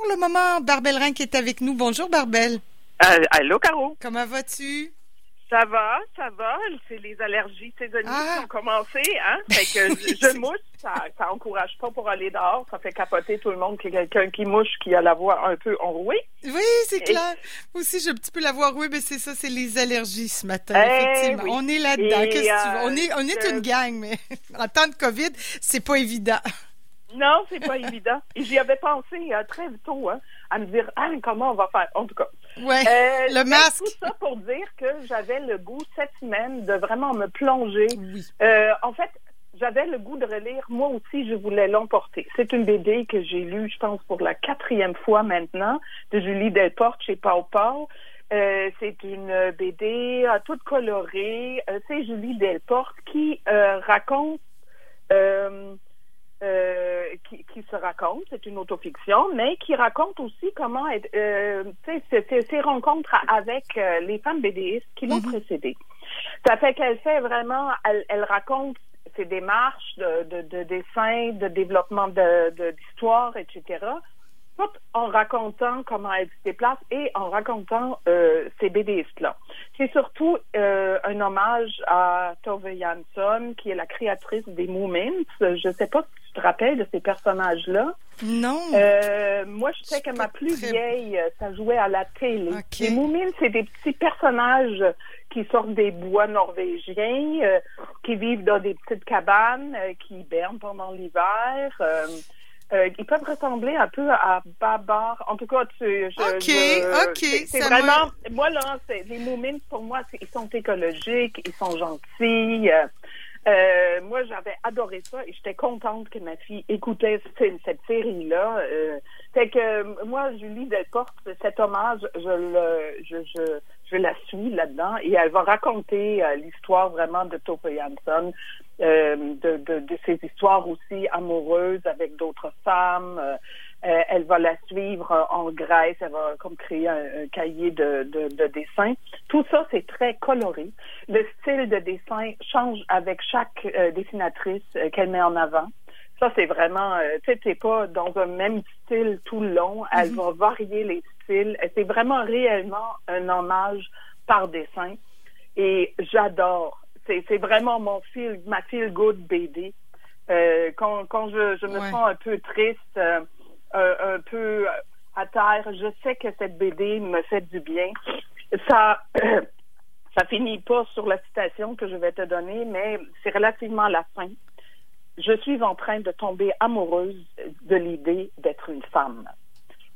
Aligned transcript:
pour 0.00 0.06
le 0.10 0.16
moment 0.16 0.60
Barbel 0.60 0.96
Rhin 0.98 1.12
qui 1.12 1.22
est 1.22 1.34
avec 1.34 1.60
nous. 1.60 1.74
Bonjour 1.74 2.08
Barbel. 2.08 2.58
Euh, 3.04 3.22
allô, 3.30 3.58
Caro. 3.58 3.96
Comment 4.00 4.26
vas-tu? 4.26 4.92
Ça 5.50 5.64
va, 5.66 5.98
ça 6.16 6.30
va. 6.36 6.56
C'est 6.88 6.98
les 7.00 7.16
allergies 7.20 7.72
saisonnières 7.78 8.10
Ah. 8.12 8.34
qui 8.38 8.44
ont 8.44 8.48
commencé, 8.48 9.02
hein? 9.24 9.38
Fait 9.50 9.64
que 9.66 9.94
je, 9.94 10.14
je 10.32 10.36
mouche, 10.38 10.58
ça, 10.80 10.94
ça 11.16 11.30
encourage 11.30 11.76
pas 11.80 11.90
pour 11.90 12.08
aller 12.08 12.30
dehors. 12.30 12.66
Ça 12.70 12.78
fait 12.78 12.92
capoter 12.92 13.38
tout 13.38 13.50
le 13.50 13.56
monde 13.58 13.78
qu'il 13.78 13.92
y 13.92 13.96
a 13.96 14.06
quelqu'un 14.06 14.30
qui 14.30 14.44
mouche, 14.44 14.68
qui 14.82 14.94
a 14.94 15.00
la 15.02 15.14
voix 15.14 15.46
un 15.48 15.56
peu 15.56 15.76
enrouée. 15.80 16.20
Oui, 16.44 16.62
c'est 16.88 16.96
Et- 16.96 17.04
clair. 17.04 17.34
Moi 17.74 17.82
aussi, 17.82 18.00
j'ai 18.00 18.10
un 18.10 18.14
petit 18.14 18.30
peu 18.32 18.40
la 18.40 18.52
voix 18.52 18.72
oui, 18.74 18.88
mais 18.90 19.00
c'est 19.00 19.18
ça, 19.18 19.32
c'est 19.36 19.50
les 19.50 19.78
allergies 19.78 20.28
ce 20.28 20.46
matin. 20.46 20.74
Eh 20.76 21.02
effectivement. 21.02 21.42
oui. 21.44 21.50
On 21.52 21.68
est 21.68 21.78
là-dedans. 21.78 22.22
Qu'est-ce 22.22 22.48
que 22.48 22.62
tu 22.64 22.68
veux? 22.70 22.76
euh, 22.78 22.86
On 22.86 22.96
est, 22.96 23.12
on 23.14 23.28
est 23.28 23.40
je- 23.48 23.50
une 23.54 23.60
gang, 23.60 23.92
mais 23.94 24.18
en 24.58 24.66
temps 24.66 24.88
de 24.88 24.94
COVID, 24.94 25.30
c'est 25.60 25.84
pas 25.84 25.96
évident. 25.96 26.40
Non, 27.14 27.44
c'est 27.48 27.64
pas 27.64 27.76
évident. 27.78 28.20
Et 28.34 28.42
j'y 28.42 28.58
avais 28.58 28.76
pensé 28.76 29.32
euh, 29.32 29.42
très 29.48 29.68
tôt, 29.84 30.08
hein, 30.08 30.20
à 30.50 30.58
me 30.58 30.66
dire, 30.66 30.90
ah, 30.96 31.08
comment 31.22 31.52
on 31.52 31.54
va 31.54 31.68
faire? 31.72 31.88
En 31.94 32.06
tout 32.06 32.14
cas. 32.14 32.28
Ouais. 32.58 32.82
Euh, 32.86 33.28
le 33.28 33.44
mais 33.44 33.50
masque. 33.50 33.84
Tout 33.84 34.06
ça 34.06 34.12
pour 34.18 34.36
dire 34.36 34.66
que 34.76 34.86
j'avais 35.06 35.40
le 35.40 35.58
goût 35.58 35.82
cette 35.96 36.12
semaine 36.20 36.64
de 36.64 36.74
vraiment 36.74 37.14
me 37.14 37.26
plonger 37.26 37.86
Oui. 37.98 38.24
Euh, 38.42 38.72
en 38.82 38.92
fait, 38.92 39.10
j'avais 39.58 39.86
le 39.86 39.98
goût 39.98 40.16
de 40.16 40.26
relire. 40.26 40.64
Moi 40.68 40.88
aussi, 40.88 41.28
je 41.28 41.34
voulais 41.34 41.68
l'emporter. 41.68 42.26
C'est 42.36 42.52
une 42.52 42.64
BD 42.64 43.06
que 43.06 43.22
j'ai 43.22 43.40
lue, 43.40 43.70
je 43.70 43.78
pense, 43.78 44.02
pour 44.04 44.20
la 44.20 44.34
quatrième 44.34 44.94
fois 44.94 45.22
maintenant, 45.22 45.80
de 46.10 46.20
Julie 46.20 46.50
Delporte 46.50 47.02
chez 47.02 47.16
Pau 47.16 47.46
Pau. 47.50 47.88
Euh, 48.32 48.70
c'est 48.80 49.02
une 49.04 49.52
BD 49.58 50.24
euh, 50.26 50.38
toute 50.44 50.62
colorée. 50.62 51.62
Euh, 51.70 51.78
c'est 51.86 52.04
Julie 52.04 52.36
Delporte 52.38 52.96
qui 53.06 53.40
euh, 53.48 53.78
raconte, 53.80 54.40
euh, 56.42 57.04
qui, 57.28 57.44
qui 57.52 57.62
se 57.70 57.76
raconte, 57.76 58.24
c'est 58.30 58.44
une 58.46 58.58
autofiction, 58.58 59.32
mais 59.34 59.56
qui 59.58 59.74
raconte 59.74 60.18
aussi 60.20 60.52
comment 60.56 60.84
euh, 61.14 61.64
ses 61.86 62.60
rencontres 62.60 63.14
avec 63.28 63.64
euh, 63.76 64.00
les 64.00 64.18
femmes 64.18 64.40
BDistes 64.40 64.86
qui 64.96 65.06
l'ont 65.06 65.16
Mhm. 65.20 65.30
précédée. 65.32 65.76
Ça 66.46 66.56
fait 66.56 66.74
qu'elle 66.74 66.98
fait 66.98 67.20
vraiment, 67.20 67.70
elle, 67.88 68.04
elle 68.08 68.24
raconte 68.24 68.76
ses 69.16 69.24
démarches 69.24 69.96
de, 69.96 70.24
de, 70.24 70.42
de 70.42 70.62
dessin, 70.64 71.30
de 71.32 71.48
développement 71.48 72.08
de 72.08 72.50
de- 72.50 72.72
d'histoire, 72.72 73.36
etc. 73.36 73.84
Tout 74.56 74.70
en 74.92 75.06
racontant 75.06 75.82
comment 75.84 76.12
elle 76.12 76.28
se 76.28 76.42
déplace 76.44 76.78
et 76.90 77.10
en 77.14 77.28
racontant 77.30 77.98
euh, 78.06 78.48
ces 78.60 78.70
BDistes-là. 78.70 79.36
C'est 79.76 79.90
surtout 79.90 80.38
euh, 80.56 80.98
un 81.04 81.20
hommage 81.20 81.82
à 81.88 82.34
Tove 82.44 82.68
Jansson, 82.78 83.54
qui 83.58 83.70
est 83.70 83.74
la 83.74 83.86
créatrice 83.86 84.46
des 84.48 84.68
Moomins. 84.68 85.24
Je 85.40 85.66
ne 85.68 85.72
sais 85.72 85.88
pas 85.88 86.04
te 86.34 86.40
rappelles 86.40 86.76
de 86.78 86.86
ces 86.92 87.00
personnages-là? 87.00 87.94
Non. 88.22 88.60
Euh, 88.74 89.44
moi, 89.46 89.70
je 89.78 89.84
sais 89.84 90.00
que 90.00 90.10
ma 90.10 90.28
plus 90.28 90.56
très- 90.60 90.70
vieille, 90.70 91.18
euh, 91.18 91.28
ça 91.38 91.52
jouait 91.54 91.78
à 91.78 91.88
la 91.88 92.04
télé. 92.20 92.50
Les 92.80 92.90
Moomins, 92.90 93.30
c'est 93.38 93.48
des 93.50 93.64
petits 93.64 93.92
personnages 93.92 94.84
qui 95.30 95.44
sortent 95.50 95.74
des 95.74 95.90
bois 95.90 96.26
norvégiens, 96.26 97.40
euh, 97.42 97.58
qui 98.04 98.14
vivent 98.16 98.44
dans 98.44 98.58
des 98.60 98.74
petites 98.74 99.04
cabanes, 99.04 99.76
euh, 99.78 99.92
qui 100.06 100.20
hibernent 100.20 100.58
pendant 100.58 100.92
l'hiver. 100.92 101.70
euh, 101.80 102.06
euh, 102.72 102.88
ils 102.98 103.04
peuvent 103.04 103.22
ressembler 103.24 103.76
un 103.76 103.88
peu 103.88 104.10
à 104.10 104.42
Babar. 104.60 105.22
En 105.28 105.36
tout 105.36 105.46
cas, 105.46 105.64
tu, 105.78 105.84
je, 105.84 106.20
Ok, 106.20 106.40
je- 106.40 107.10
ok, 107.10 107.46
c'est- 107.46 107.60
vraiment, 107.60 108.10
moi 108.30 108.48
là, 108.50 108.78
c'est- 108.88 109.04
les 109.06 109.18
Moomins 109.18 109.58
pour 109.68 109.82
moi, 109.82 110.00
ils 110.20 110.26
sont 110.28 110.48
écologiques, 110.52 111.42
ils 111.46 111.52
sont 111.52 111.76
gentils. 111.76 112.70
Euh, 113.46 114.00
moi, 114.02 114.24
j'avais 114.24 114.54
adoré 114.62 115.02
ça 115.04 115.24
et 115.26 115.32
j'étais 115.32 115.54
contente 115.54 116.08
que 116.08 116.18
ma 116.18 116.36
fille 116.36 116.64
écoutait 116.68 117.20
cette, 117.38 117.80
série-là. 117.86 118.58
Euh, 118.60 118.98
fait 119.34 119.50
que 119.50 119.58
euh, 119.58 119.94
moi, 120.06 120.32
Julie 120.36 120.66
Delporte, 120.66 121.14
cet 121.42 121.60
hommage, 121.60 122.00
je 122.14 122.20
le, 122.20 123.04
je, 123.04 123.16
je, 123.36 123.58
je 123.90 123.96
la 123.96 124.14
suis 124.26 124.50
là-dedans 124.50 124.96
et 125.02 125.12
elle 125.12 125.30
va 125.30 125.42
raconter 125.42 126.24
euh, 126.24 126.36
l'histoire 126.36 126.88
vraiment 126.90 127.26
de 127.26 127.36
Tove 127.36 127.58
Jansson, 127.64 128.32
euh, 128.80 129.16
de, 129.16 129.56
de, 129.58 129.80
de 129.80 129.98
ses 130.06 130.18
histoires 130.22 130.66
aussi 130.66 131.06
amoureuses 131.12 131.84
avec 131.86 132.16
d'autres 132.16 132.52
femmes. 132.64 133.20
Euh, 133.84 134.00
elle 134.08 134.24
va 134.24 134.38
la 134.38 134.56
suivre 134.66 135.12
euh, 135.12 135.24
en 135.28 135.50
Grèce, 135.50 135.96
elle 136.00 136.10
va 136.12 136.34
comme 136.38 136.56
créer 136.56 136.88
un, 136.88 136.96
un 137.24 137.28
cahier 137.30 137.70
de, 137.70 138.04
de, 138.04 138.28
de 138.34 138.46
dessin. 138.46 138.94
Tout 139.28 139.44
ça, 139.50 139.66
c'est 139.70 139.86
très 139.86 140.14
coloré. 140.14 140.70
Le 141.08 141.26
style 141.40 141.68
de 141.68 141.78
dessin 141.80 142.32
change 142.40 142.78
avec 142.88 143.20
chaque 143.30 143.66
euh, 143.66 143.90
dessinatrice 143.90 144.62
euh, 144.76 144.88
qu'elle 144.90 145.10
met 145.10 145.20
en 145.20 145.36
avant. 145.36 145.66
Ça, 146.18 146.32
c'est 146.34 146.46
vraiment, 146.46 146.94
euh, 146.94 147.18
tu 147.24 147.32
sais, 147.32 147.36
t'es 147.38 147.54
pas 147.56 147.86
dans 147.88 148.10
un 148.16 148.26
même 148.26 148.62
style 148.84 149.20
tout 149.26 149.40
le 149.40 149.50
long. 149.52 149.84
Elle 149.92 150.14
va 150.14 150.30
varier 150.32 150.84
les 150.84 151.02
styles. 151.24 151.58
C'est 151.74 151.82
vraiment 151.82 152.24
réellement 152.24 152.92
un 153.08 153.28
hommage 153.28 153.84
par 154.26 154.48
dessin. 154.48 154.94
Et 155.56 155.92
j'adore. 155.98 156.80
C'est 157.06 157.22
c'est 157.28 157.36
vraiment 157.38 157.78
mon 157.80 158.00
feel, 158.14 158.40
ma 158.46 158.62
feel 158.62 158.90
good 158.94 159.18
BD. 159.26 159.74
Euh, 160.30 160.70
quand, 160.76 161.04
quand 161.06 161.28
je, 161.28 161.58
je 161.60 161.66
me 161.66 161.78
Ouais. 161.80 161.90
sens 161.90 162.08
un 162.08 162.14
peu 162.14 162.38
triste, 162.38 162.78
euh, 162.96 163.20
un, 163.74 164.14
un 164.14 164.20
peu 164.20 164.66
à 165.16 165.26
terre, 165.26 165.64
je 165.72 165.86
sais 166.02 166.16
que 166.16 166.28
cette 166.38 166.58
BD 166.58 167.00
me 167.00 167.22
fait 167.22 167.42
du 167.42 167.60
bien. 167.60 167.90
Ça, 168.68 169.02
ça 170.16 170.24
finit 170.26 170.60
pas 170.60 170.84
sur 170.92 171.06
la 171.06 171.18
citation 171.22 171.76
que 171.76 171.88
je 171.88 171.96
vais 171.96 172.12
te 172.12 172.22
donner, 172.22 172.64
mais 172.64 172.98
c'est 173.22 173.34
relativement 173.34 173.88
la 173.88 174.04
fin. 174.14 174.28
Je 175.18 175.36
suis 175.38 175.62
en 175.62 175.74
train 175.74 176.00
de 176.00 176.10
tomber 176.10 176.52
amoureuse 176.58 177.24
de 177.62 177.76
l'idée 177.76 178.30
d'être 178.38 178.68
une 178.70 178.82
femme. 178.84 179.28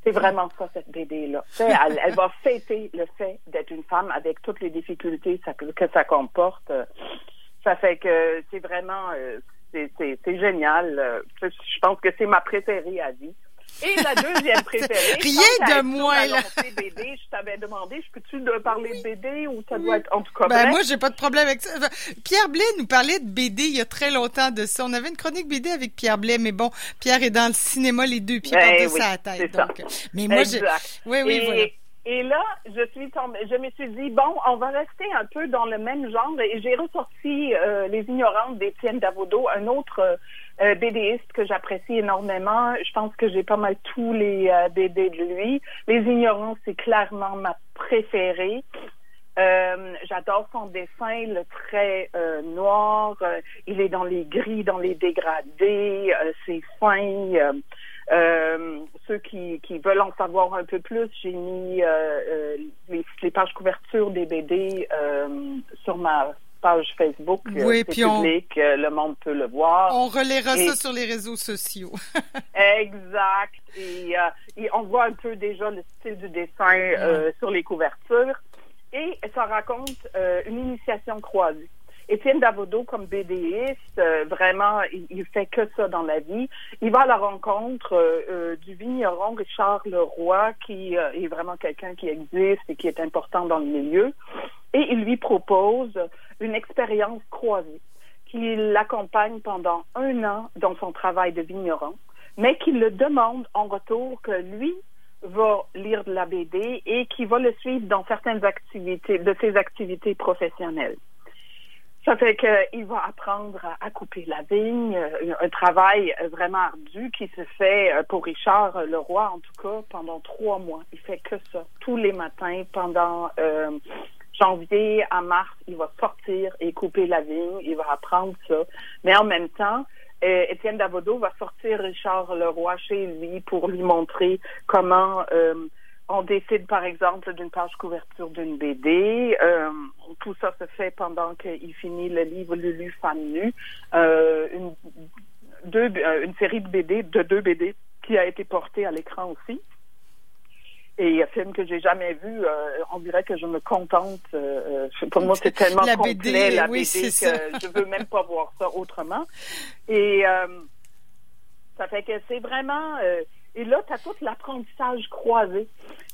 C'est 0.05 0.13
vraiment 0.13 0.49
ça, 0.57 0.69
cette 0.73 0.91
BD-là. 0.91 1.45
Elle, 1.59 2.01
elle 2.05 2.15
va 2.15 2.29
fêter 2.43 2.91
le 2.95 3.05
fait 3.17 3.41
d'être 3.49 3.71
une 3.71 3.83
femme 3.83 4.13
avec 4.13 4.41
toutes 4.43 4.61
les 4.61 4.71
difficultés 4.71 5.41
que 5.75 5.89
ça 5.93 6.05
comporte. 6.05 6.71
Ça 7.65 7.75
fait 7.77 7.97
que 7.97 8.43
c'est 8.51 8.61
vraiment, 8.61 9.11
euh, 9.17 9.41
c'est 9.73 10.39
génial. 10.39 10.99
Euh, 10.99 11.23
Je 11.43 11.79
pense 11.83 12.01
que 12.01 12.11
c'est 12.17 12.27
ma 12.27 12.41
préférée 12.41 13.01
à 13.01 13.11
vie. 13.11 13.35
Et 13.83 14.03
la 14.03 14.15
deuxième 14.15 14.63
préférée. 14.65 15.19
Rien 15.21 15.77
de 15.77 15.83
moins, 15.83 16.27
là. 16.27 16.43
BD, 16.77 17.17
je 17.17 17.31
t'avais 17.31 17.57
demandé, 17.59 18.03
je 18.05 18.13
peux-tu 18.13 18.43
parler 18.63 18.99
de 18.99 19.03
BD 19.03 19.47
ou 19.47 19.63
ça 19.69 19.79
doit 19.79 19.99
être 19.99 20.13
en 20.13 20.23
tout 20.23 20.33
cas 20.35 20.47
Ben, 20.49 20.69
moi, 20.69 20.83
j'ai 20.83 20.97
pas 20.97 21.11
de 21.11 21.17
problème 21.17 21.47
avec 21.47 21.63
ça. 21.63 21.71
Pierre 22.25 22.49
Blais 22.49 22.65
nous 22.79 22.87
parlait 22.87 23.21
de 23.21 23.29
BD 23.29 23.65
il 23.65 23.77
y 23.77 23.81
a 23.81 23.85
très 23.85 24.11
longtemps 24.11 24.51
de 24.51 24.67
ça. 24.67 24.85
On 24.85 24.93
avait 24.93 25.09
une 25.09 25.17
chronique 25.17 25.49
BD 25.49 25.71
avec 25.71 25.95
Pierre 25.95 26.19
Blais, 26.19 26.39
mais 26.39 26.53
bon, 26.53 26.71
Pierre 27.01 27.23
est 27.23 27.31
dans 27.31 27.49
le 27.49 27.55
cinéma 27.55 28.07
les 28.07 28.21
deux 28.21 28.41
pieds 28.41 28.57
Ben 28.57 28.69
par-dessus 28.69 28.95
oui, 28.95 29.01
sa 29.01 29.19
tête. 29.19 29.53
Donc, 29.53 29.83
mais 30.13 30.29
moi, 30.29 30.43
j'ai, 30.45 30.61
oui, 31.07 31.23
oui, 31.25 31.35
et, 31.35 31.45
voilà. 31.45 31.65
Et 32.11 32.23
là, 32.23 32.43
je 32.65 32.87
suis 32.93 33.11
tombée, 33.11 33.41
je 33.51 33.57
me 33.57 33.69
suis 33.73 33.89
dit 33.91 34.09
bon, 34.09 34.35
on 34.47 34.57
va 34.57 34.69
rester 34.69 35.05
un 35.15 35.27
peu 35.27 35.47
dans 35.47 35.67
le 35.67 35.77
même 35.77 36.11
genre 36.11 36.41
et 36.41 36.59
j'ai 36.63 36.75
ressorti 36.75 37.53
euh, 37.55 37.87
Les 37.89 38.01
Ignorantes 38.01 38.57
d'Étienne 38.57 38.99
Davodo, 38.99 39.47
un 39.55 39.67
autre 39.67 39.99
euh, 39.99 40.17
euh, 40.63 40.75
BDiste 40.75 41.31
que 41.35 41.45
j'apprécie 41.45 41.99
énormément. 41.99 42.75
Je 42.77 42.91
pense 42.93 43.15
que 43.17 43.29
j'ai 43.29 43.43
pas 43.43 43.59
mal 43.59 43.77
tous 43.95 44.15
les 44.15 44.49
euh, 44.49 44.71
BD 44.71 45.11
de 45.11 45.23
lui. 45.23 45.61
Les 45.87 45.99
Ignorants, 45.99 46.57
c'est 46.65 46.77
clairement 46.77 47.37
ma 47.37 47.59
préférée. 47.75 48.65
Euh, 49.39 49.95
J'adore 50.09 50.49
son 50.51 50.65
dessin, 50.69 51.27
le 51.27 51.45
trait 51.45 52.11
noir. 52.43 53.19
il 53.67 53.83
est 53.83 53.91
dans 53.91 54.05
les 54.05 54.25
gris, 54.25 54.65
dans 54.65 54.79
les 54.79 54.95
dégradés. 54.95 56.15
c'est 56.47 56.63
fin. 56.81 57.37
Euh, 58.13 58.81
ceux 59.07 59.19
qui, 59.19 59.61
qui 59.63 59.79
veulent 59.79 60.01
en 60.01 60.13
savoir 60.17 60.55
un 60.55 60.65
peu 60.65 60.79
plus, 60.81 61.09
j'ai 61.23 61.33
mis 61.33 61.83
euh, 61.83 61.87
euh, 61.87 62.57
les, 62.89 63.05
les 63.23 63.31
pages 63.31 63.53
couverture 63.55 64.11
des 64.11 64.27
BD 64.27 64.89
euh, 64.93 65.57
sur 65.85 65.97
ma 65.97 66.33
page 66.61 66.93
Facebook. 66.99 67.43
Euh, 67.57 67.65
Oui, 67.67 67.85
puis 67.85 68.05
on- 68.05 68.21
public, 68.23 68.53
le 68.57 68.89
monde 68.91 69.15
peut 69.25 69.33
le 69.35 69.47
voir. 69.47 69.95
On 69.95 70.09
relaiera 70.09 70.57
Et- 70.57 70.67
ça 70.69 70.75
sur 70.77 70.93
les 70.93 71.05
réseaux 71.05 71.37
sociaux. 71.37 71.93
Exact. 72.55 73.55
Et, 73.77 74.19
euh, 74.19 74.23
et 74.57 74.69
on 74.75 74.83
voit 74.83 75.05
un 75.05 75.13
peu 75.13 75.37
déjà 75.37 75.71
le 75.71 75.83
style 76.01 76.17
du 76.17 76.29
dessin 76.29 76.75
euh, 76.77 77.31
sur 77.39 77.51
les 77.51 77.63
couvertures. 77.63 78.35
Et 78.93 79.19
ça 79.35 79.45
raconte 79.45 80.07
euh, 80.17 80.43
une 80.47 80.59
initiation 80.61 81.21
croisée. 81.21 81.69
Étienne 82.09 82.41
Davodo, 82.41 82.85
comme 82.85 83.05
BDiste, 83.05 83.99
euh, 83.99 84.25
vraiment, 84.29 84.81
il, 84.93 85.07
il 85.11 85.27
fait 85.27 85.45
que 85.45 85.69
ça 85.77 85.89
dans 85.89 86.03
la 86.03 86.21
vie. 86.21 86.49
Il 86.81 86.91
va 86.91 87.01
à 87.01 87.07
la 87.07 87.19
rencontre 87.19 87.93
euh, 87.93 88.21
euh, 88.31 88.57
du 88.57 88.75
vigneron 88.75 89.35
Richard 89.35 89.83
Leroy, 89.85 90.55
qui 90.65 90.97
euh, 90.97 91.13
est 91.13 91.27
vraiment 91.27 91.57
quelqu'un 91.57 91.95
qui 91.95 92.09
existe 92.09 92.63
et 92.69 92.77
qui 92.77 92.89
est 92.89 92.99
important 92.99 93.45
dans 93.45 93.59
le 93.59 93.67
milieu. 93.67 94.15
Et 94.73 94.87
il 94.91 95.05
lui 95.05 95.19
propose 95.19 95.93
une 96.41 96.55
expérience 96.55 97.21
croisée 97.31 97.81
qui 98.27 98.57
l'accompagne 98.57 99.41
pendant 99.41 99.85
un 99.95 100.25
an 100.25 100.51
dans 100.57 100.77
son 100.77 100.93
travail 100.93 101.33
de 101.33 101.43
vigneron, 101.43 101.95
mais 102.37 102.57
qui 102.59 102.73
le 102.73 102.91
demande 102.91 103.47
en 103.55 103.65
retour 103.65 104.21
que 104.23 104.33
lui 104.33 104.75
va 105.23 105.67
lire 105.75 106.05
de 106.05 106.13
la 106.13 106.27
BD 106.27 106.83
et 106.87 107.07
qui 107.07 107.25
va 107.25 107.39
le 107.39 107.53
suivre 107.61 107.87
dans 107.87 108.05
certaines 108.07 108.45
activités, 108.45 109.19
de 109.19 109.35
ses 109.41 109.57
activités 109.57 110.15
professionnelles. 110.15 110.97
Ça 112.09 112.17
fait 112.17 112.37
qu'il 112.37 112.87
va 112.87 113.05
apprendre 113.07 113.61
à, 113.83 113.91
couper 113.91 114.25
la 114.27 114.41
vigne, 114.51 114.97
euh, 114.97 115.35
un 115.43 115.49
travail 115.51 116.15
vraiment 116.33 116.57
ardu 116.57 117.11
qui 117.11 117.31
se 117.37 117.45
fait 117.59 117.93
euh, 117.93 118.03
pour 118.03 118.25
Richard 118.25 118.83
Leroy, 118.87 119.31
en 119.31 119.41
tout 119.41 119.63
cas, 119.63 119.83
pendant 119.91 120.19
trois 120.21 120.59
mois. 120.59 120.81
Il 120.95 121.01
fait 121.01 121.19
que 121.19 121.37
ça. 121.53 121.67
Tous 121.81 121.99
les 121.99 122.13
matins, 122.13 122.63
pendant 122.73 123.29
euh, 123.39 123.79
janvier 124.41 125.05
à 125.11 125.21
mars, 125.21 125.55
il 125.67 125.77
va 125.77 125.93
sortir 126.01 126.57
et 126.61 126.73
couper 126.73 127.07
la 127.07 127.21
vigne. 127.21 127.59
Il 127.61 127.77
va 127.77 127.93
apprendre 127.93 128.33
ça. 128.49 128.63
Mais 129.05 129.15
en 129.15 129.25
même 129.25 129.51
temps, 129.51 129.85
Étienne 130.23 130.79
Davodo 130.79 131.19
va 131.19 131.31
sortir 131.39 131.79
Richard 131.79 132.35
Leroy 132.35 132.79
chez 132.79 133.07
lui 133.07 133.41
pour 133.43 133.69
lui 133.69 133.83
montrer 133.83 134.41
comment 134.67 135.27
on 136.09 136.23
décide, 136.23 136.67
par 136.67 136.85
exemple, 136.85 137.35
d'une 137.35 137.51
page 137.51 137.73
couverture 137.79 138.31
d'une 138.31 138.57
BD. 138.57 139.37
Euh, 139.43 139.71
tout 140.21 140.35
ça 140.41 140.55
se 140.59 140.67
fait 140.77 140.91
pendant 140.91 141.35
qu'il 141.35 141.75
finit 141.75 142.09
le 142.09 142.23
livre 142.23 142.57
Lulu 142.57 142.95
Femme 143.01 143.21
Nue. 143.21 143.53
Euh, 143.95 144.49
une, 144.53 144.75
deux, 145.65 145.91
euh, 145.97 146.25
une 146.25 146.35
série 146.37 146.61
de 146.61 146.69
BD, 146.69 147.03
de 147.03 147.23
deux 147.23 147.41
BD, 147.41 147.75
qui 148.07 148.17
a 148.17 148.27
été 148.27 148.45
portée 148.45 148.87
à 148.87 148.91
l'écran 148.91 149.33
aussi. 149.33 149.61
Et 151.01 151.23
un 151.23 151.27
film 151.29 151.53
que 151.53 151.65
j'ai 151.65 151.79
jamais 151.79 152.15
vu, 152.15 152.43
on 152.93 152.99
dirait 152.99 153.23
que 153.23 153.37
je 153.37 153.47
me 153.47 153.61
contente. 153.61 154.21
pour 155.13 155.23
moi, 155.23 155.37
c'est 155.37 155.53
tellement 155.55 155.83
la 155.83 155.95
complet, 155.95 156.15
BD, 156.15 156.51
la 156.51 156.67
BD, 156.67 156.83
que 156.83 157.61
je 157.63 157.69
veux 157.73 157.87
même 157.87 158.07
pas 158.07 158.23
voir 158.23 158.53
ça 158.59 158.69
autrement. 158.75 159.25
Et 159.89 160.25
ça 161.77 161.87
fait 161.87 162.03
que 162.03 162.21
c'est 162.27 162.41
vraiment 162.41 162.97
et 163.59 163.65
là, 163.65 163.83
tu 163.87 163.93
as 163.93 163.99
tout 163.99 164.15
l'apprentissage 164.21 165.09
croisé. 165.11 165.67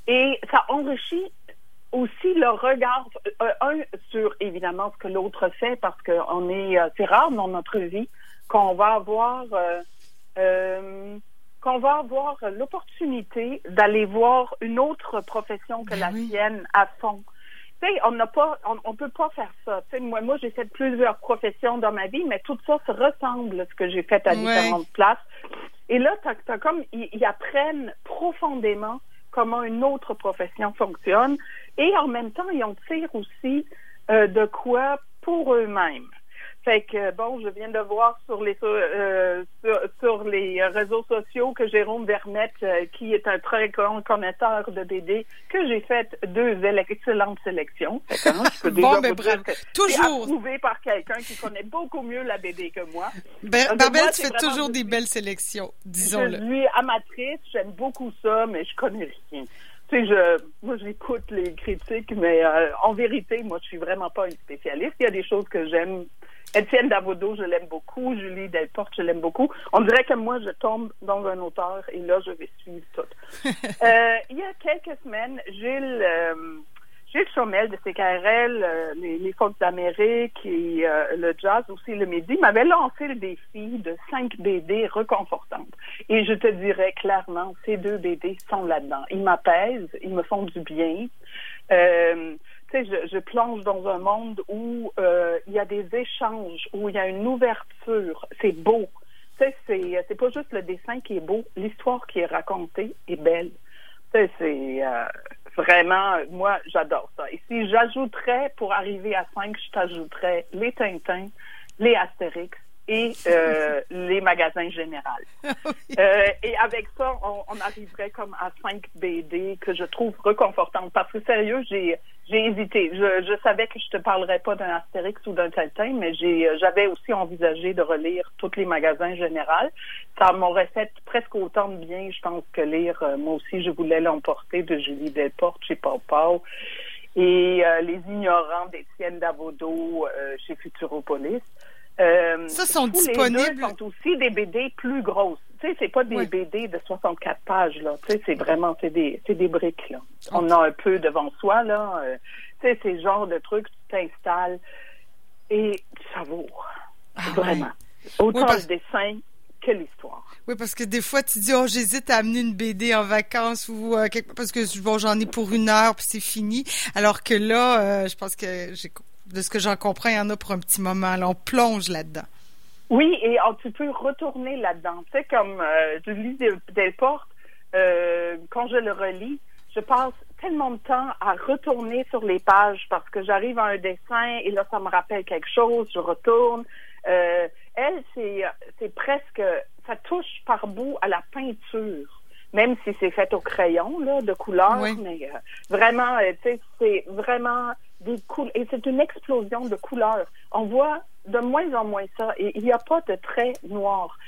Et 0.07 0.41
ça 0.51 0.65
enrichit 0.69 1.31
aussi 1.95 2.35
le 2.35 2.51
regard, 2.51 3.09
euh, 3.41 3.51
un, 3.61 3.79
sur 4.11 4.35
évidemment 4.41 4.93
ce 4.93 4.99
que 4.99 5.09
l'autre 5.09 5.49
fait, 5.61 5.77
parce 5.77 6.01
que 6.03 6.13
on 6.29 6.49
est, 6.51 6.79
euh, 6.79 6.89
c'est 6.97 7.05
rare 7.05 7.31
dans 7.31 7.49
notre 7.49 7.79
vie 7.79 8.09
qu'on 8.49 8.75
va 8.75 8.95
avoir, 8.95 9.45
euh, 10.39 11.19
qu'on 11.61 11.79
va 11.79 11.99
avoir 11.99 12.37
l'opportunité 12.53 13.63
d'aller 13.69 14.05
voir 14.05 14.55
une 14.61 14.79
autre 14.79 15.21
profession 15.21 15.85
que 15.85 15.91
ben 15.91 16.01
la 16.01 16.11
sienne 16.13 16.67
à 16.75 16.87
fond. 17.01 17.23
Tu 17.81 17.89
sais, 17.89 18.01
on 18.05 18.11
n'a 18.13 18.27
pas, 18.27 18.59
on, 18.85 18.95
peut 18.95 19.09
pas 19.09 19.31
faire 19.31 19.53
ça. 19.65 19.83
Tu 19.91 19.97
sais, 19.97 20.01
moi, 20.01 20.21
moi, 20.21 20.37
j'ai 20.41 20.51
fait 20.51 20.65
plusieurs 20.67 21.19
professions 21.19 21.79
dans 21.79 21.93
ma 21.93 22.09
vie, 22.09 22.25
mais 22.25 22.41
tout 22.45 22.59
ça 22.67 22.79
se 22.87 22.93
ressemble 22.93 23.67
ce 23.71 23.75
que 23.75 23.89
j'ai 23.89 24.03
fait 24.03 24.27
à 24.27 24.35
différentes 24.35 24.89
places. 24.93 25.19
Et 25.89 25.99
là, 25.99 26.15
t'as, 26.23 26.59
comme, 26.59 26.83
ils, 26.93 27.25
apprennent 27.25 27.95
profondément 28.05 29.01
comment 29.31 29.63
une 29.65 29.83
autre 29.85 30.15
profession 30.15 30.73
fonctionne 30.75 31.37
et 31.79 31.97
en 31.97 32.09
même 32.09 32.31
temps, 32.31 32.49
ils 32.51 32.65
en 32.65 32.75
tirent 32.87 33.15
aussi 33.15 33.67
euh, 34.11 34.27
de 34.27 34.47
quoi 34.47 35.01
pour 35.23 35.55
eux-mêmes. 35.55 36.09
Fait 36.65 36.81
que 36.81 37.11
bon, 37.11 37.41
je 37.41 37.49
viens 37.51 37.69
de 37.69 37.79
voir 37.79 38.19
sur 38.25 38.43
les 38.43 38.57
euh, 38.63 39.45
sur, 40.01 40.25
les 40.25 40.65
réseaux 40.65 41.05
sociaux 41.07 41.53
que 41.53 41.69
Jérôme 41.69 42.07
Vermette, 42.07 42.55
euh, 42.63 42.87
qui 42.97 43.13
est 43.13 43.27
un 43.29 43.39
très 43.39 43.69
grand 43.69 44.01
connaisseur 44.01 44.71
de 44.71 44.83
BD, 44.83 45.27
que 45.51 45.67
j'ai 45.69 45.81
fait 45.81 46.09
deux 46.27 46.59
excellentes 46.89 47.39
sélections. 47.45 48.01
Fait 48.09 48.17
que, 48.17 48.29
hein, 48.31 48.45
je 48.55 48.63
peux 48.63 48.71
bon, 48.81 48.99
ben, 49.03 49.15
toujours 49.75 50.23
approuvé 50.23 50.59
par 50.59 50.81
quelqu'un 50.81 51.19
qui 51.19 51.37
connaît 51.37 51.65
beaucoup 51.65 52.01
mieux 52.01 52.23
la 52.23 52.39
BD 52.39 52.71
que 52.71 52.91
moi. 52.93 53.11
Ben, 53.43 53.77
Barbel, 53.77 54.11
tu 54.15 54.23
fais 54.23 54.31
toujours 54.39 54.71
des 54.71 54.85
belles 54.85 55.07
sélections, 55.07 55.71
disons-le. 55.85 56.39
Je 56.39 56.45
suis 56.47 56.67
amatrice, 56.75 57.41
j'aime 57.53 57.73
beaucoup 57.73 58.11
ça, 58.23 58.47
mais 58.47 58.65
je 58.65 58.75
connais 58.77 59.11
rien. 59.31 59.45
Tu 59.89 59.97
sais, 59.97 60.07
je, 60.07 60.43
moi, 60.63 60.77
j'écoute 60.79 61.31
les 61.31 61.55
critiques, 61.55 62.13
mais 62.17 62.45
euh, 62.45 62.71
en 62.83 62.95
vérité, 62.95 63.43
moi, 63.43 63.59
je 63.63 63.69
suis 63.69 63.77
vraiment 63.77 64.11
pas 64.11 64.27
une 64.27 64.33
spécialiste. 64.33 64.95
Il 65.01 65.05
y 65.05 65.07
a 65.07 65.11
des 65.11 65.23
choses 65.23 65.47
que 65.49 65.69
j'aime 65.69 66.07
Étienne 66.55 66.89
Davodo, 66.89 67.35
je 67.35 67.43
l'aime 67.43 67.67
beaucoup. 67.69 68.15
Julie 68.15 68.49
Delporte, 68.49 68.93
je 68.97 69.03
l'aime 69.03 69.21
beaucoup. 69.21 69.51
On 69.73 69.81
dirait 69.81 70.05
que 70.05 70.15
moi, 70.15 70.39
je 70.41 70.51
tombe 70.51 70.93
dans 71.03 71.27
un 71.27 71.39
auteur 71.41 71.83
et 71.93 71.99
là, 71.99 72.21
je 72.25 72.31
vais 72.33 72.49
suivre 72.59 72.87
tout. 72.95 73.03
euh, 73.49 74.17
il 74.31 74.39
y 74.39 74.43
a 74.43 74.53
quelques 74.61 74.99
semaines, 75.03 75.41
Gilles, 75.49 76.03
euh, 76.03 76.35
Gilles 77.15 77.29
Chomel 77.33 77.69
de 77.69 77.77
CKRL, 77.77 78.65
euh, 78.65 78.95
les, 78.97 79.19
les 79.19 79.35
d'Amérique 79.61 80.41
et 80.45 80.83
euh, 80.85 81.17
le 81.17 81.33
jazz 81.41 81.63
aussi 81.69 81.95
le 81.95 82.07
midi 82.07 82.37
m'avait 82.41 82.65
lancé 82.65 83.07
le 83.07 83.15
défi 83.15 83.79
de 83.79 83.97
cinq 84.11 84.37
BD 84.39 84.89
reconfortantes. 84.89 85.73
Et 86.09 86.25
je 86.25 86.33
te 86.33 86.49
dirais 86.49 86.93
clairement, 86.97 87.55
ces 87.65 87.77
deux 87.77 87.99
BD 87.99 88.37
sont 88.51 88.65
là-dedans. 88.65 89.05
Ils 89.11 89.23
m'apaisent, 89.23 89.97
ils 90.03 90.13
me 90.13 90.25
font 90.25 90.43
du 90.43 90.59
bien. 90.61 91.07
Euh, 91.71 92.35
je, 92.73 93.09
je, 93.13 93.19
plonge 93.19 93.63
dans 93.63 93.87
un 93.87 93.99
monde 93.99 94.41
où 94.49 94.91
euh, 94.99 95.39
il 95.47 95.53
y 95.53 95.61
a 95.61 95.65
des 95.65 95.87
échanges, 95.95 96.69
où 96.73 96.89
il 96.89 96.97
y 96.97 96.99
a 96.99 97.07
une 97.07 97.25
ouverture. 97.25 98.27
C'est 98.41 98.61
beau. 98.61 98.89
Tu 99.39 99.47
c'est, 99.69 100.05
c'est 100.09 100.19
pas 100.19 100.31
juste 100.31 100.53
le 100.53 100.63
dessin 100.63 100.99
qui 101.01 101.17
est 101.17 101.25
beau, 101.25 101.45
l'histoire 101.57 102.05
qui 102.09 102.21
est 102.21 102.27
racontée 102.27 102.97
est 103.07 103.17
belle. 103.23 103.51
Tu 104.13 104.21
sais, 104.21 104.31
c'est 104.39 104.83
vraiment, 105.57 106.17
moi, 106.31 106.59
j'adore 106.67 107.11
ça. 107.17 107.31
Et 107.31 107.41
si 107.49 107.69
j'ajouterais, 107.69 108.53
pour 108.57 108.73
arriver 108.73 109.15
à 109.15 109.27
5, 109.35 109.57
je 109.57 109.71
t'ajouterais 109.71 110.47
les 110.53 110.73
Tintins, 110.73 111.29
les 111.79 111.95
Astérix, 111.95 112.59
et 112.87 113.13
euh, 113.27 113.81
les 113.91 114.21
magasins 114.21 114.69
généraux. 114.71 115.03
euh, 115.99 116.27
et 116.43 116.57
avec 116.59 116.87
ça, 116.97 117.13
on, 117.23 117.43
on, 117.49 117.61
arriverait 117.61 118.11
comme 118.11 118.35
à 118.35 118.51
5 118.63 118.83
BD 118.97 119.59
que 119.61 119.75
je 119.75 119.85
trouve 119.85 120.15
reconfortantes. 120.23 120.93
Parce 120.93 121.11
que 121.11 121.21
sérieux, 121.21 121.63
j'ai 121.69 121.99
j'ai 122.29 122.47
hésité. 122.47 122.91
Je, 122.93 123.25
je, 123.27 123.39
savais 123.43 123.67
que 123.67 123.79
je 123.79 123.89
te 123.89 123.97
parlerais 123.97 124.39
pas 124.39 124.55
d'un 124.55 124.77
Astérix 124.77 125.21
ou 125.27 125.33
d'un 125.33 125.51
Tintin, 125.51 125.93
mais 125.95 126.15
j'ai 126.15 126.49
j'avais 126.59 126.87
aussi 126.87 127.13
envisagé 127.13 127.75
de 127.75 127.83
relire 127.83 128.33
tous 128.39 128.51
les 128.57 128.65
magasins 128.65 129.15
généraux. 129.15 129.71
Ça 130.19 130.33
m'aurait 130.33 130.71
fait 130.73 130.91
presque 131.05 131.35
autant 131.35 131.69
de 131.69 131.85
bien, 131.85 132.11
je 132.11 132.21
pense, 132.21 132.45
que 132.53 132.63
lire 132.63 133.03
euh, 133.03 133.17
moi 133.17 133.35
aussi 133.35 133.63
je 133.63 133.71
voulais 133.71 134.01
l'emporter 134.01 134.63
de 134.63 134.79
Julie 134.79 135.11
Delporte 135.11 135.63
chez 135.65 135.77
Pau 135.77 136.01
et 137.17 137.65
euh, 137.65 137.81
Les 137.83 138.01
ignorants 138.09 138.67
d'Étienne 138.73 139.19
Davodo 139.19 140.07
euh, 140.07 140.37
chez 140.47 140.57
Futuropolis. 140.57 141.43
Euh, 142.01 142.49
ça 142.49 142.67
sont 142.67 142.89
disponibles. 142.89 143.61
sont 143.61 143.87
aussi 143.87 144.17
des 144.17 144.31
BD 144.31 144.73
plus 144.77 145.03
grosses. 145.03 145.39
Tu 145.65 145.71
sais, 145.71 145.77
c'est 145.79 145.89
pas 145.89 146.05
des 146.05 146.27
BD 146.27 146.69
de 146.69 146.79
64 146.87 147.41
pages 147.47 147.77
là. 147.81 147.95
Tu 148.07 148.13
sais, 148.13 148.23
c'est 148.27 148.35
vraiment 148.35 148.77
c'est 148.83 148.91
des 148.91 149.23
des 149.27 149.49
briques 149.49 149.89
là. 149.89 149.99
On 150.33 150.51
a 150.51 150.67
un 150.67 150.73
peu 150.73 150.99
devant 150.99 151.31
soi 151.41 151.63
là. 151.63 152.03
Euh, 152.05 152.17
tu 152.61 152.69
sais, 152.69 152.79
c'est 152.83 152.93
le 152.93 153.01
genre 153.01 153.27
de 153.27 153.39
trucs 153.39 153.67
tu 153.71 153.77
t'installes 153.89 154.59
et 155.49 155.83
tu 155.97 156.03
savoures. 156.13 156.69
Ah, 157.17 157.23
vraiment. 157.35 157.71
Autant 158.19 158.53
le 158.53 158.67
dessin 158.67 159.19
que 159.63 159.71
l'histoire. 159.71 160.23
Oui, 160.47 160.55
parce 160.57 160.75
que 160.75 160.85
des 160.85 161.01
fois, 161.01 161.23
tu 161.23 161.39
dis, 161.39 161.55
oh, 161.55 161.67
j'hésite 161.67 162.11
à 162.11 162.17
amener 162.17 162.41
une 162.41 162.53
BD 162.53 162.95
en 162.95 163.05
vacances 163.05 163.71
ou 163.71 163.97
euh, 163.97 164.09
parce 164.37 164.53
que 164.53 164.81
bon, 164.83 164.99
j'en 164.99 165.19
ai 165.19 165.25
pour 165.25 165.51
une 165.53 165.71
heure 165.71 165.95
puis 165.95 166.05
c'est 166.07 166.21
fini. 166.21 166.65
Alors 166.95 167.23
que 167.23 167.33
là, 167.33 167.81
euh, 167.81 168.09
je 168.09 168.17
pense 168.17 168.37
que 168.37 168.71
de 168.71 169.41
ce 169.41 169.49
que 169.49 169.59
j'en 169.59 169.77
comprends, 169.77 170.11
il 170.11 170.17
y 170.17 170.21
en 170.21 170.29
a 170.29 170.37
pour 170.37 170.53
un 170.53 170.59
petit 170.59 170.83
moment. 170.83 171.17
Là, 171.17 171.27
on 171.27 171.35
plonge 171.35 171.89
là-dedans. 171.89 172.27
Oui, 172.91 173.19
et 173.23 173.39
oh, 173.47 173.55
tu 173.63 173.71
peux 173.71 173.91
retourner 173.91 174.57
là-dedans. 174.57 175.03
Tu 175.07 175.13
sais, 175.13 175.25
comme 175.25 175.61
euh, 175.61 175.99
je 176.07 176.11
lis 176.11 176.39
Delporte, 176.73 177.29
euh, 177.75 178.37
quand 178.51 178.69
je 178.69 178.77
le 178.77 178.93
relis, 178.93 179.41
je 179.75 179.81
passe 179.81 180.13
tellement 180.41 180.73
de 180.73 180.77
temps 180.79 181.09
à 181.21 181.35
retourner 181.47 182.07
sur 182.11 182.25
les 182.25 182.39
pages 182.39 182.87
parce 182.91 183.09
que 183.11 183.23
j'arrive 183.23 183.59
à 183.59 183.65
un 183.65 183.79
dessin 183.79 184.39
et 184.43 184.51
là, 184.51 184.65
ça 184.71 184.79
me 184.79 184.89
rappelle 184.89 185.25
quelque 185.25 185.49
chose, 185.49 185.89
je 185.93 185.99
retourne. 185.99 186.65
Euh, 187.09 187.49
elle, 187.75 188.03
c'est, 188.15 188.95
presque, 188.95 189.43
ça 189.87 189.97
touche 189.97 190.43
par 190.47 190.67
bout 190.67 190.97
à 191.03 191.09
la 191.09 191.23
peinture 191.33 192.21
même 192.53 192.77
si 192.85 192.95
c'est 193.01 193.11
fait 193.11 193.35
au 193.35 193.41
crayon 193.41 193.99
là, 193.99 194.23
de 194.23 194.33
couleur, 194.33 194.77
mais 195.03 195.29
euh, 195.29 195.39
vraiment, 195.69 196.19
euh, 196.19 196.33
tu 196.41 196.51
sais, 196.51 196.61
c'est 196.79 197.05
vraiment 197.09 197.73
des 198.01 198.17
couleurs 198.29 198.53
et 198.55 198.65
c'est 198.71 198.87
une 198.87 199.01
explosion 199.01 199.67
de 199.67 199.75
couleurs. 199.75 200.27
On 200.53 200.67
voit 200.67 201.01
de 201.27 201.39
moins 201.39 201.73
en 201.75 201.85
moins 201.85 202.05
ça 202.17 202.33
il 202.39 202.63
n'y 202.63 202.73
a 202.73 202.79
pas 202.79 203.01
de 203.03 203.17
traits 203.17 203.63
noirs. 203.65 204.19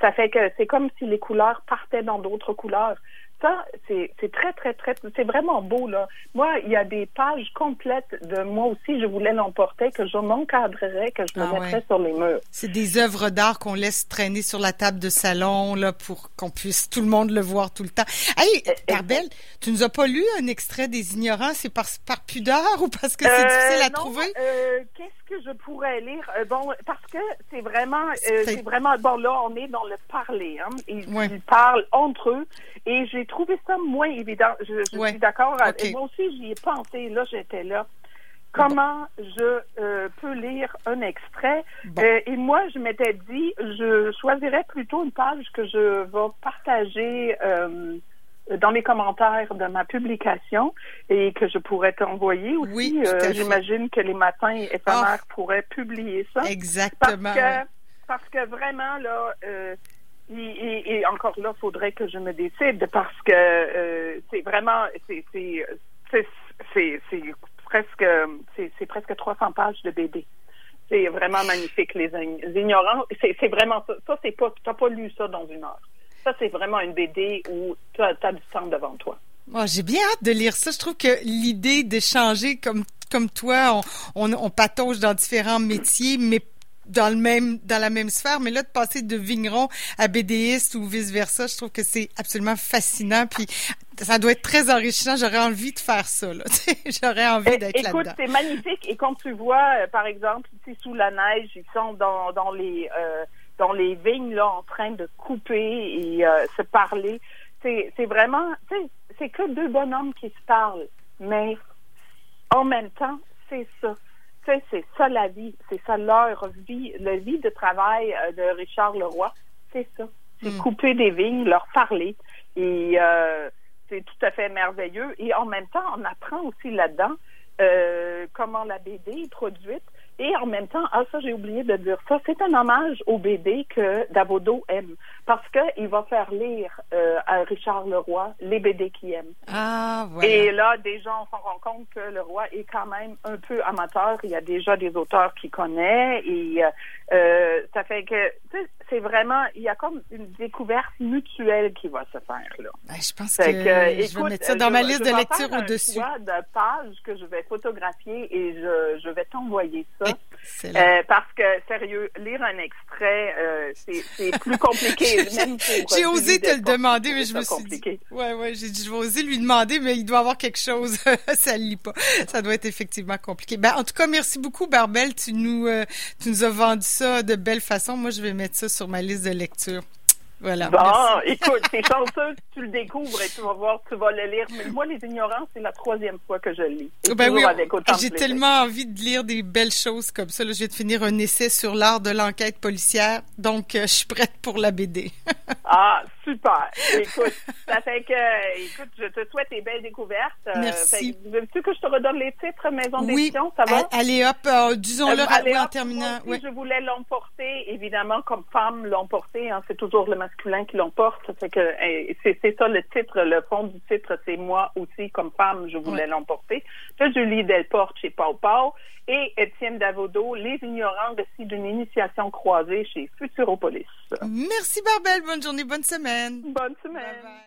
Ça 0.00 0.12
fait 0.12 0.28
que 0.28 0.50
c'est 0.56 0.66
comme 0.66 0.90
si 0.98 1.06
les 1.06 1.18
couleurs 1.18 1.62
partaient 1.66 2.02
dans 2.02 2.18
d'autres 2.18 2.52
couleurs 2.52 2.96
ça, 3.40 3.64
c'est 3.88 4.32
très, 4.32 4.52
très, 4.52 4.74
très, 4.74 4.94
c'est 5.16 5.24
vraiment 5.24 5.62
beau, 5.62 5.88
là. 5.88 6.08
Moi, 6.34 6.58
il 6.64 6.70
y 6.70 6.76
a 6.76 6.84
des 6.84 7.06
pages 7.06 7.50
complètes 7.54 8.16
de 8.22 8.42
moi 8.42 8.66
aussi, 8.66 9.00
je 9.00 9.06
voulais 9.06 9.32
l'emporter, 9.32 9.90
que 9.92 10.06
je 10.06 10.18
m'encadrerais, 10.18 11.10
que 11.12 11.22
je 11.32 11.40
me 11.40 11.46
ah 11.46 11.52
mettrais 11.52 11.82
sur 11.86 11.98
les 11.98 12.12
murs. 12.12 12.40
C'est 12.50 12.70
des 12.70 12.98
œuvres 12.98 13.30
d'art 13.30 13.58
qu'on 13.58 13.74
laisse 13.74 14.08
traîner 14.08 14.42
sur 14.42 14.58
la 14.58 14.72
table 14.72 14.98
de 14.98 15.08
salon, 15.08 15.74
là, 15.74 15.92
pour 15.92 16.30
qu'on 16.36 16.50
puisse 16.50 16.90
tout 16.90 17.00
le 17.00 17.06
monde 17.06 17.30
le 17.30 17.40
voir 17.40 17.72
tout 17.72 17.82
le 17.82 17.88
temps. 17.88 18.04
Hey, 18.36 18.62
Carbel, 18.86 19.24
tu 19.60 19.70
nous 19.70 19.82
as 19.82 19.88
pas 19.88 20.06
lu 20.06 20.22
un 20.40 20.46
extrait 20.46 20.88
des 20.88 21.14
Ignorants? 21.14 21.54
C'est 21.54 21.72
par, 21.72 21.86
par 22.06 22.20
pudeur 22.24 22.82
ou 22.82 22.88
parce 22.88 23.16
que 23.16 23.24
c'est 23.24 23.44
difficile 23.44 23.82
à 23.82 23.86
euh, 23.86 23.90
trouver? 23.90 24.32
Euh, 24.38 24.80
Qu'est-ce 24.96 25.34
que 25.34 25.42
je 25.42 25.50
pourrais 25.56 26.00
lire? 26.00 26.28
Euh, 26.38 26.44
bon, 26.44 26.72
parce 26.86 27.04
que 27.12 27.18
c'est 27.50 27.60
vraiment, 27.60 28.06
c'est 28.16 28.62
vraiment, 28.62 28.96
bon, 28.98 29.16
là, 29.16 29.32
on 29.44 29.54
est 29.56 29.68
dans 29.68 29.84
le 29.84 29.96
parler, 30.08 30.58
hein. 30.64 30.70
Ils, 30.88 31.40
parlent 31.46 31.86
entre 31.92 32.30
eux. 32.30 32.46
Et 32.86 33.06
j'ai 33.06 33.26
trouvé 33.26 33.58
ça 33.66 33.76
moins 33.86 34.08
évident. 34.08 34.52
Je, 34.60 34.84
suis 34.84 35.18
d'accord. 35.18 35.56
Moi 35.92 36.02
aussi, 36.02 36.36
j'y 36.36 36.52
ai 36.52 36.54
pensé. 36.54 37.08
Là, 37.10 37.24
j'étais 37.30 37.62
là. 37.62 37.86
comment 38.52 39.06
je 39.18 39.60
euh, 39.78 40.08
peux 40.20 40.32
lire 40.32 40.74
un 40.86 41.00
extrait? 41.02 41.62
Euh, 41.98 42.20
et 42.26 42.36
moi, 42.36 42.62
je 42.74 42.78
m'étais 42.78 43.18
dit, 43.28 43.52
je 43.58 44.10
choisirais 44.20 44.64
plutôt 44.68 45.04
une 45.04 45.12
page 45.12 45.44
que 45.52 45.66
je 45.66 46.04
vais 46.04 46.32
partager 46.40 47.36
euh, 47.44 47.98
dans 48.56 48.70
les 48.70 48.82
commentaires 48.82 49.54
de 49.54 49.66
ma 49.66 49.84
publication 49.84 50.74
et 51.10 51.32
que 51.34 51.48
je 51.48 51.58
pourrais 51.58 51.92
t'envoyer 51.92 52.56
aussi. 52.56 52.72
Oui, 52.72 53.04
J'imagine 53.32 53.90
que 53.90 54.00
les 54.00 54.14
matins 54.14 54.54
éphémères 54.54 55.20
oh. 55.22 55.34
pourraient 55.34 55.66
publier 55.68 56.26
ça. 56.34 56.44
Exactement. 56.50 57.34
Parce 57.34 57.36
que, 57.36 57.68
parce 58.08 58.28
que 58.30 58.46
vraiment, 58.46 58.96
là, 58.96 59.34
et, 60.32 61.04
encore 61.06 61.34
là, 61.38 61.52
il 61.56 61.60
faudrait 61.60 61.92
que 61.92 62.08
je 62.08 62.18
me 62.18 62.32
décide 62.32 62.86
parce 62.92 63.14
que 63.24 64.22
c'est 64.30 64.42
vraiment, 64.42 64.84
c'est 65.06 65.24
presque 67.64 68.04
c'est 68.56 68.86
presque 68.86 69.16
300 69.16 69.52
pages 69.52 69.82
de 69.84 69.90
BD. 69.90 70.24
C'est 70.88 71.06
vraiment 71.08 71.44
magnifique 71.44 71.94
les, 71.94 72.10
ignorants. 72.54 73.04
C'est 73.20 73.48
vraiment 73.48 73.84
ça. 73.86 73.94
Ça 74.06 74.18
c'est 74.22 74.32
pas 74.32 74.52
t'as 74.64 74.74
pas 74.74 74.88
lu 74.88 75.10
ça 75.16 75.28
dans 75.28 75.46
une 75.46 75.64
heure. 75.64 75.80
Ça 76.24 76.32
c'est 76.38 76.48
vraiment 76.48 76.80
une 76.80 76.92
BD 76.92 77.42
où 77.50 77.76
tu 77.92 78.02
as, 78.02 78.14
du 78.14 78.42
temps 78.52 78.66
devant 78.66 78.96
toi. 78.96 79.18
Oh, 79.52 79.64
j'ai 79.66 79.82
bien 79.82 80.00
hâte 80.12 80.22
de 80.22 80.32
lire 80.32 80.52
ça. 80.52 80.70
Je 80.70 80.78
trouve 80.78 80.96
que 80.96 81.22
l'idée 81.24 81.82
d'échanger 81.82 82.56
comme 82.56 82.84
comme 83.10 83.28
toi, 83.28 83.80
on, 84.14 84.30
on, 84.30 84.32
on 84.34 84.50
patauge 84.50 85.00
dans 85.00 85.14
différents 85.14 85.58
métiers, 85.58 86.16
mais 86.16 86.40
dans 86.86 87.08
le 87.08 87.16
même 87.16 87.58
dans 87.64 87.80
la 87.80 87.90
même 87.90 88.10
sphère, 88.10 88.40
mais 88.40 88.50
là 88.50 88.62
de 88.62 88.68
passer 88.68 89.02
de 89.02 89.16
vigneron 89.16 89.68
à 89.98 90.08
BDiste 90.08 90.74
ou 90.74 90.84
vice 90.84 91.10
versa, 91.10 91.46
je 91.46 91.56
trouve 91.56 91.70
que 91.70 91.82
c'est 91.82 92.08
absolument 92.16 92.56
fascinant. 92.56 93.26
Puis 93.26 93.46
ça 93.98 94.18
doit 94.18 94.32
être 94.32 94.42
très 94.42 94.70
enrichissant. 94.70 95.16
J'aurais 95.16 95.38
envie 95.38 95.72
de 95.72 95.78
faire 95.78 96.06
ça. 96.06 96.32
J'aurais 97.02 97.28
envie 97.28 97.58
d'être 97.58 97.82
là-dedans. 97.82 98.00
Écoute, 98.00 98.14
c'est 98.16 98.26
magnifique. 98.26 98.88
Et 98.88 98.96
quand 98.96 99.14
tu 99.14 99.32
vois, 99.32 99.82
euh, 99.82 99.86
par 99.86 100.06
exemple, 100.06 100.48
ici 100.66 100.76
sous 100.82 100.94
la 100.94 101.10
neige, 101.10 101.50
ils 101.54 101.64
sont 101.72 101.94
dans, 101.94 102.32
dans 102.32 102.52
les 102.52 102.88
euh, 102.98 103.24
dans 103.58 103.72
les 103.72 103.94
vignes 103.94 104.34
là 104.34 104.46
en 104.46 104.62
train 104.62 104.92
de 104.92 105.08
couper 105.18 106.16
et 106.16 106.26
euh, 106.26 106.46
se 106.56 106.62
parler. 106.62 107.20
C'est 107.62 108.06
vraiment, 108.06 108.54
c'est 109.18 109.28
que 109.28 109.46
deux 109.54 109.68
bonhommes 109.68 110.14
qui 110.14 110.28
se 110.28 110.46
parlent, 110.46 110.88
mais 111.20 111.58
en 112.54 112.64
même 112.64 112.88
temps, 112.92 113.20
c'est 113.50 113.68
ça 113.82 113.94
c'est 114.44 114.84
ça 114.96 115.08
la 115.08 115.28
vie, 115.28 115.54
c'est 115.68 115.80
ça 115.86 115.96
leur 115.96 116.48
vie, 116.66 116.92
la 116.98 117.16
vie 117.16 117.38
de 117.38 117.48
travail 117.50 118.14
euh, 118.14 118.32
de 118.32 118.56
Richard 118.56 118.94
Leroy, 118.96 119.32
c'est 119.72 119.88
ça. 119.96 120.08
C'est 120.42 120.50
hmm. 120.50 120.58
couper 120.58 120.94
des 120.94 121.10
vignes, 121.10 121.44
leur 121.44 121.66
parler. 121.74 122.16
Et 122.56 122.98
euh, 122.98 123.50
c'est 123.88 124.02
tout 124.04 124.26
à 124.26 124.30
fait 124.30 124.48
merveilleux. 124.48 125.14
Et 125.18 125.34
en 125.34 125.44
même 125.44 125.66
temps, 125.68 125.84
on 125.96 126.04
apprend 126.04 126.40
aussi 126.42 126.70
là-dedans 126.70 127.12
euh, 127.60 128.26
comment 128.32 128.64
la 128.64 128.78
BD 128.78 129.22
est 129.24 129.30
produite. 129.30 129.82
Et 130.18 130.34
en 130.36 130.46
même 130.46 130.68
temps, 130.68 130.84
ah 130.92 131.02
ça 131.10 131.20
j'ai 131.20 131.32
oublié 131.32 131.64
de 131.64 131.76
dire 131.76 131.98
ça, 132.08 132.18
c'est 132.26 132.40
un 132.42 132.52
hommage 132.52 133.02
au 133.06 133.18
BD 133.18 133.66
que 133.74 134.10
Davodo 134.12 134.64
aime 134.68 134.96
parce 135.30 135.48
qu'il 135.52 135.86
va 135.86 136.04
faire 136.10 136.28
lire 136.32 136.80
euh, 136.92 137.20
à 137.24 137.44
Richard 137.44 137.86
Leroy 137.86 138.34
les 138.40 138.58
BD 138.58 138.90
qu'il 138.90 139.12
aime. 139.12 139.32
Ah, 139.46 140.08
voilà. 140.10 140.28
Et 140.28 140.50
là, 140.50 140.76
déjà, 140.78 141.12
on 141.22 141.26
s'en 141.26 141.40
rend 141.40 141.58
compte 141.60 141.88
que 141.94 142.00
Leroy 142.00 142.46
est 142.50 142.64
quand 142.64 142.86
même 142.86 143.14
un 143.22 143.36
peu 143.36 143.62
amateur. 143.62 144.18
Il 144.24 144.30
y 144.30 144.34
a 144.34 144.40
déjà 144.40 144.76
des 144.76 144.96
auteurs 144.96 145.32
qu'il 145.34 145.52
connaît 145.52 146.20
et 146.26 146.64
euh, 147.12 147.62
ça 147.72 147.84
fait 147.84 148.02
que 148.02 148.32
c'est 148.88 148.98
vraiment, 148.98 149.44
il 149.54 149.62
y 149.62 149.68
a 149.68 149.76
comme 149.76 150.02
une 150.10 150.32
découverte 150.32 150.98
mutuelle 150.98 151.72
qui 151.74 151.86
va 151.86 152.04
se 152.06 152.18
faire 152.18 152.50
là. 152.58 152.70
je 152.88 153.12
pense 153.12 153.36
que, 153.36 153.44
je 153.44 154.16
vais 154.16 154.30
mettre 154.30 154.46
ça 154.46 154.56
dans 154.56 154.72
ma 154.72 154.82
liste 154.82 155.04
de 155.04 155.16
lecture 155.16 155.56
au-dessus. 155.56 156.00
de 156.00 156.52
pages 156.52 156.96
que 157.04 157.16
je 157.16 157.24
vais 157.26 157.44
photographier 157.44 158.36
et 158.36 158.54
je, 158.54 159.00
je 159.04 159.10
vais 159.10 159.26
t'envoyer 159.26 159.86
ça. 160.00 160.12
Euh, 160.64 161.02
parce 161.08 161.32
que, 161.36 161.42
sérieux, 161.68 162.10
lire 162.18 162.42
un 162.42 162.58
extrait, 162.58 163.34
euh, 163.38 163.72
c'est 163.74 164.38
plus 164.38 164.58
compliqué. 164.58 165.26
j'ai 165.96 166.06
osé 166.06 166.40
te 166.40 166.54
le 166.54 166.60
demander, 166.60 167.12
mais 167.12 167.24
je 167.24 167.34
me 167.34 167.42
suis 167.42 167.64
dit. 167.64 168.00
Ouais, 168.10 168.34
ouais, 168.34 168.54
j'ai 168.54 168.68
dit, 168.68 168.84
je 168.84 168.90
vais 168.90 168.96
oser 168.96 169.22
lui 169.22 169.38
demander, 169.38 169.80
mais 169.80 169.96
il 169.96 170.04
doit 170.04 170.18
avoir 170.18 170.36
quelque 170.36 170.58
chose. 170.58 170.98
ça 171.34 171.56
ne 171.56 171.62
lit 171.62 171.76
pas. 171.76 171.94
Ça 172.28 172.42
doit 172.42 172.54
être 172.54 172.66
effectivement 172.66 173.18
compliqué. 173.18 173.56
Ben, 173.56 173.74
en 173.76 173.84
tout 173.84 173.94
cas, 173.94 174.06
merci 174.06 174.38
beaucoup, 174.38 174.66
Barbel. 174.66 175.14
Tu 175.14 175.32
nous, 175.32 175.66
euh, 175.66 175.84
tu 176.20 176.28
nous 176.28 176.44
as 176.44 176.50
vendu 176.50 176.86
ça 176.86 177.22
de 177.22 177.36
belle 177.36 177.60
façon. 177.60 177.96
Moi, 177.96 178.10
je 178.10 178.20
vais 178.20 178.32
mettre 178.32 178.56
ça 178.56 178.68
sur 178.68 178.88
ma 178.88 179.02
liste 179.02 179.24
de 179.24 179.30
lecture. 179.30 179.82
Voilà. 180.40 180.70
Bon, 180.70 180.78
écoute, 181.24 181.62
c'est 181.70 181.86
chanceux, 181.86 182.34
tu 182.52 182.62
le 182.62 182.68
découvres 182.68 183.20
et 183.22 183.28
tu 183.28 183.42
vas 183.42 183.52
voir, 183.52 183.80
tu 183.88 183.94
vas 183.96 184.10
le 184.10 184.26
lire. 184.30 184.46
Mais 184.56 184.70
moi, 184.70 184.86
Les 184.86 184.98
Ignorants, 185.04 185.46
c'est 185.54 185.60
la 185.60 185.72
troisième 185.72 186.18
fois 186.26 186.38
que 186.38 186.54
je 186.54 186.62
le 186.62 186.68
lis. 186.68 186.90
ben 187.14 187.32
oui, 187.32 187.44
j'ai 188.00 188.10
tellement 188.10 188.62
envie 188.62 188.86
de 188.86 188.98
lire 189.00 189.24
des 189.24 189.42
belles 189.42 189.72
choses 189.72 190.10
comme 190.10 190.30
ça. 190.30 190.44
Là, 190.44 190.52
je 190.52 190.60
vais 190.60 190.68
te 190.68 190.74
finir 190.74 191.02
un 191.02 191.18
essai 191.18 191.48
sur 191.48 191.74
l'art 191.74 192.00
de 192.00 192.10
l'enquête 192.10 192.58
policière, 192.58 193.22
donc 193.38 193.74
euh, 193.74 193.82
je 193.82 193.94
suis 193.94 194.06
prête 194.06 194.32
pour 194.42 194.58
la 194.58 194.70
BD. 194.70 195.10
ah, 195.64 196.02
super. 196.30 196.70
Écoute, 196.94 197.34
ça 197.68 197.80
fait 197.80 198.02
que, 198.02 198.64
écoute, 198.64 198.90
je 198.98 199.06
te 199.06 199.28
souhaite 199.30 199.50
des 199.50 199.60
belles 199.60 199.82
découvertes. 199.82 200.32
Euh, 200.48 200.52
Merci. 200.56 201.16
Veux-tu 201.26 201.62
que 201.62 201.72
je 201.74 201.80
te 201.80 201.86
redonne 201.86 202.18
les 202.18 202.32
titres 202.32 202.70
Maison 202.70 203.02
d'édition, 203.02 203.52
ça 203.56 203.64
va? 203.64 203.88
Allez, 203.92 204.24
hop, 204.24 204.36
euh, 204.46 204.76
disons-le 204.76 205.22
en 205.56 205.66
terminant. 205.66 206.18
je 206.26 206.48
voulais 206.48 206.80
l'emporter, 206.80 207.72
évidemment, 207.72 208.22
comme 208.22 208.44
femme 208.52 208.86
l'emporter. 208.86 209.50
Hein, 209.50 209.62
c'est 209.68 209.76
toujours 209.76 210.08
le 210.08 210.16
masculin 210.16 210.64
qui 210.64 210.76
l'emporte. 210.76 211.30
que 211.50 211.74
c'est 212.22 212.56
ça 212.58 212.68
le 212.68 212.82
titre, 212.84 213.20
le 213.22 213.40
fond 213.48 213.64
du 213.64 213.80
titre, 213.80 214.18
c'est 214.24 214.36
moi 214.36 214.72
aussi 214.76 215.10
comme 215.10 215.30
femme, 215.36 215.68
je 215.70 215.78
voulais 215.78 216.06
l'emporter. 216.06 216.64
De 216.98 217.10
Julie 217.12 217.44
Delporte 217.44 217.96
chez 217.98 218.10
Pau 218.10 218.34
Pau 218.34 218.74
et 219.08 219.32
Étienne 219.36 219.78
Davodo, 219.78 220.34
Les 220.34 220.58
ignorants 220.62 221.14
récits 221.16 221.46
d'une 221.46 221.66
initiation 221.66 222.30
croisée 222.30 222.86
chez 222.92 223.10
Futuropolis. 223.18 223.86
Merci 224.22 224.80
Barbel, 224.84 225.22
bonne 225.26 225.42
journée, 225.42 225.64
bonne 225.64 225.82
semaine. 225.82 226.19
Bonne 226.28 226.76
semaine. 226.82 227.40